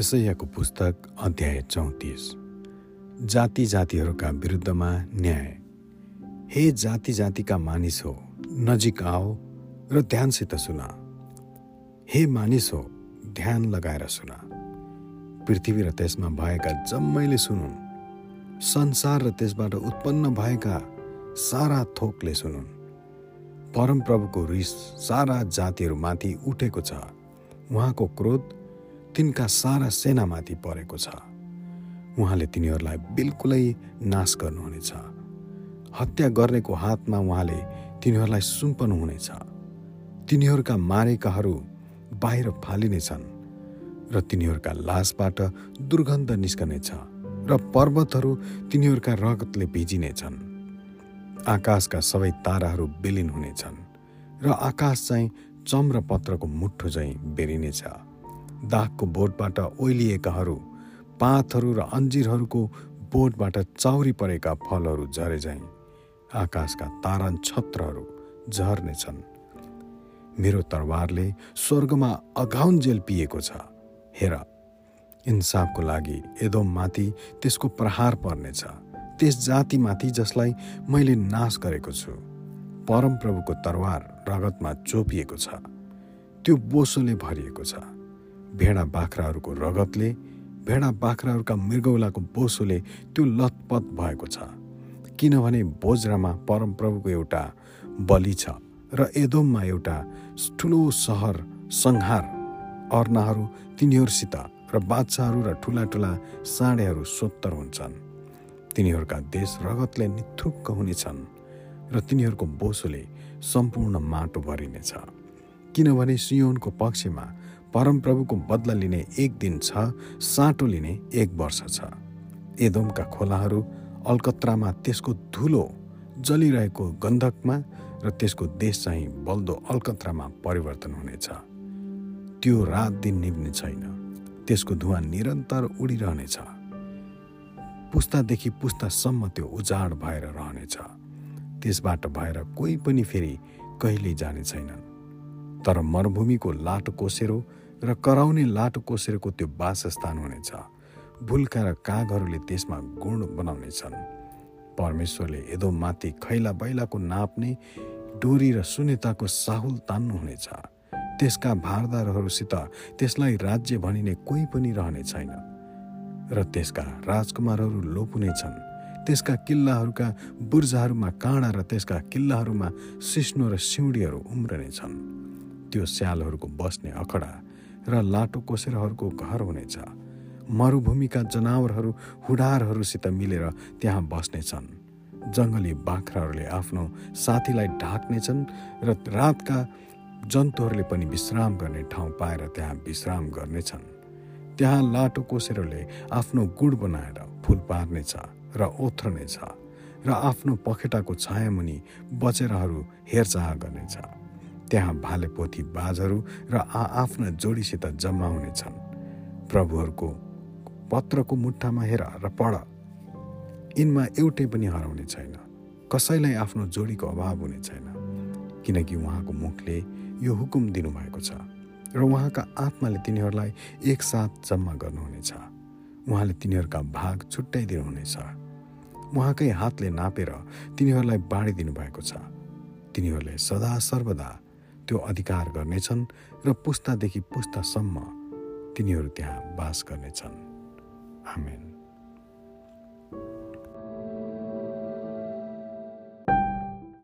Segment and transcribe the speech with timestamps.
[0.00, 2.32] यसैयाको पुस्तक अध्याय चौतिस।
[3.22, 5.58] जाति जातिहरूका विरुद्धमा न्याय।
[6.50, 9.36] हे जाति जातिका मानिस हो नजिक आओ
[9.92, 10.80] र ध्यानसित सुन।
[12.14, 12.90] हे मानिस हो
[13.26, 14.30] ध्यान लगाएर सुन।
[15.48, 17.74] पृथ्वी र त्यसमा भएका जम्मैले सुनुन्।
[18.60, 20.82] संसार र त्यसबाट उत्पन्न भएका
[21.34, 22.64] सारा थोकले सुनुन्।
[23.72, 24.68] परमप्रभुको रिस
[25.08, 26.92] सारा जातिहरूमाथि उठेको छ।
[27.72, 28.59] उहाँको क्रोध
[29.16, 31.08] तिनका सारा सेनामाथि परेको छ।
[32.18, 33.64] उहाँले तिनीहरूलाई बिल्कुलै
[34.06, 34.90] नाश गर्नुहुनेछ।
[35.90, 37.58] हत्या गर्नेको हातमा उहाँले
[38.02, 39.28] तिनीहरूलाई सुम्पनुहुनेछ
[40.28, 41.54] तिनीहरूका मारेकाहरू
[42.22, 43.24] बाहिर फालिनेछन्
[44.14, 45.38] र तिनीहरूका लासबाट
[45.90, 46.88] दुर्गन्ध निस्कनेछ
[47.50, 48.30] र पर्वतहरू
[48.70, 50.36] तिनीहरूका रगतले भिजिनेछन्।
[51.48, 53.76] आकाशका सबै ताराहरू बेलिन हुनेछन्
[54.44, 55.30] र आकाश चाहिँ
[55.66, 57.82] चम्रपत्रको मुठो चाहिँ बेरिनेछ।
[58.64, 60.54] दागको बोटबाट ओइलिएकाहरू
[61.20, 62.60] पातहरू र अन्जिरहरूको
[63.12, 65.60] बोटबाट चाउरी परेका फलहरू झरे झैँ।
[66.34, 68.04] आकाशका तारा छत्रहरू
[68.48, 69.22] झर्नेछन्।
[70.40, 73.50] मेरो तरवारले स्वर्गमा अघाउन्जेल पिएको छ।
[74.16, 74.34] हेर
[75.26, 77.06] इन्साफको लागि एदोममाथि
[77.42, 78.64] त्यसको प्रहार पर्नेछ
[79.20, 80.52] त्यस जातिमाथि जसलाई
[80.88, 82.12] मैले नाश गरेको छु।
[82.88, 85.48] परमप्रभुको तरवार रगतमा चोपिएको छ।
[86.44, 87.99] त्यो बोसोले भरिएको छ।
[88.58, 90.08] भेडा बाख्राहरूको रगतले
[90.66, 92.78] भेडा बाख्राहरूका मृगौलाको बोसोले
[93.12, 94.38] त्यो लतपत भएको छ।
[95.18, 97.42] किनभने बोजरामा परमप्रभुको एउटा
[98.08, 98.44] बलि छ
[98.92, 99.96] र एदोममा एउटा
[100.58, 101.36] ठुलो सहर
[101.72, 102.24] संहार
[102.90, 103.44] अर्नाहरू
[103.78, 104.36] तिनीहरूसित
[104.72, 106.12] र बादशाहहरू र ठुला ठुला
[106.46, 107.94] साँडेहरू सोत्तर हुन्छन्।
[108.74, 111.20] तिनीहरूका देश रगतले निथुक्क हुनेछन्
[111.92, 113.02] र तिनीहरूको बोसोले
[113.42, 114.92] सम्पूर्ण माटो भरिनेछ।
[115.74, 117.24] किनभने सियोनको पक्षमा
[117.74, 119.72] परमप्रभुको बदला लिने एक दिन छ
[120.20, 121.80] साँटो लिने एक वर्ष छ।
[122.60, 123.60] एदोमका खोलाहरू
[124.06, 125.64] अलकत्रामा त्यसको धुलो
[126.18, 127.56] जलिरहेको गन्धकमा
[128.04, 131.28] र त्यसको देश चाहिँ बल्दो अलकत्रामा परिवर्तन हुनेछ।
[132.42, 133.82] त्यो रात दिन निभ्ने छैन।
[134.48, 136.36] त्यसको धुवा निरन्तर उडिरहनेछ।
[137.92, 140.76] पुस्तादेखि पुस्तासम्म त्यो उजाड भएर रहनेछ।
[141.62, 143.38] त्यसबाट भएर कोही पनि फेरि
[143.82, 144.82] कहिल्यै जाने छैनन्।
[145.64, 147.38] तर मरुभूमिको लाटो कोसेरो
[147.84, 150.50] र कराउने लाटो कोसेरोको त्यो वासस्थान हुनेछ।
[151.24, 153.94] भुल्का र कागहरूले त्यसमा गुण बनाउनेछन्।
[154.78, 157.50] परमेश्वरले यदो माथि खैला बैलाको नाप्ने
[158.20, 160.48] डोरी र सुनेताको साहुल तान्नुहुनेछ
[161.20, 162.54] त्यसका भारदारहरूसित
[162.98, 165.32] त्यसलाई राज्य भनिने कोही पनि रहने छैन।
[166.32, 168.56] र त्यसका राजकुमारहरू लोपुनेछन्।
[169.04, 170.08] त्यसका किल्लाहरूका
[170.52, 172.68] बुर्जाहरूमा काँडा र त्यसका किल्लाहरूमा
[173.00, 174.94] सिस्नो र सिउँडीहरू उम्रनेछन्।
[175.72, 177.30] त्यो स्यालहरूको बस्ने अखडा
[177.90, 179.76] र लाटो कोसेरहरूको घर हुनेछ।
[180.50, 181.90] मरुभूमिका जनावरहरू
[182.28, 183.44] हुडारहरूसित मिलेर
[183.80, 184.66] त्यहाँ बस्नेछन्।
[185.34, 186.82] जङ्गली बाख्राहरूले आफ्नो
[187.14, 188.42] साथीलाई ढाक्नेछन्
[188.86, 189.58] र रातका
[190.32, 193.84] जन्तुहरूले पनि विश्राम गर्ने ठाउँ पाएर त्यहाँ विश्राम गर्नेछन्।
[194.58, 198.12] त्यहाँ लाटो कोसेरले आफ्नो गुड बनाएर फुल पार्नेछ
[198.56, 199.36] र ओथ्रनेछ
[200.06, 201.76] र आफ्नो पखेटाको छायामुनि
[202.20, 202.78] बचेराहरू
[203.12, 203.94] हेरचाह गर्नेछ।
[204.70, 206.18] त्यहाँ भाले पोथी बाजहरू
[206.50, 208.76] र आफ्ना जोडीसित जम्मा हुनेछन्
[209.50, 210.08] प्रभुहरूको
[210.92, 212.54] पत्रको मुठामा हेर र पढ।
[213.78, 215.34] यिनमा एउटै पनि हराउने छैन।
[215.92, 217.86] कसैलाई आफ्नो जोडीको अभाव हुने छैन।
[218.66, 219.76] किनकि उहाँको मुखले
[220.22, 221.30] यो हुकुम दिनुभएको छ
[221.96, 223.50] र उहाँका आत्माले तिनीहरूलाई
[223.84, 225.30] एकसाथ जम्मा गर्नुहुनेछ।
[226.08, 228.16] उहाँले तिनीहरूका भाग छुट्याइदिनुहुनेछ।
[229.16, 230.30] उहाँकै हातले नापेर
[230.78, 232.12] तिनीहरूलाई बाँडिदिनु भएको छ।
[232.94, 234.28] तिनीहरूले सदा सर्वदा
[234.90, 236.04] त्यो अधिकार गर्नेछन्
[236.46, 237.96] र पुस्तादेखि पुस्तासम्म
[238.74, 240.34] तिनीहरू त्यहाँ बास गर्नेछन्।
[241.30, 241.79] आमेन।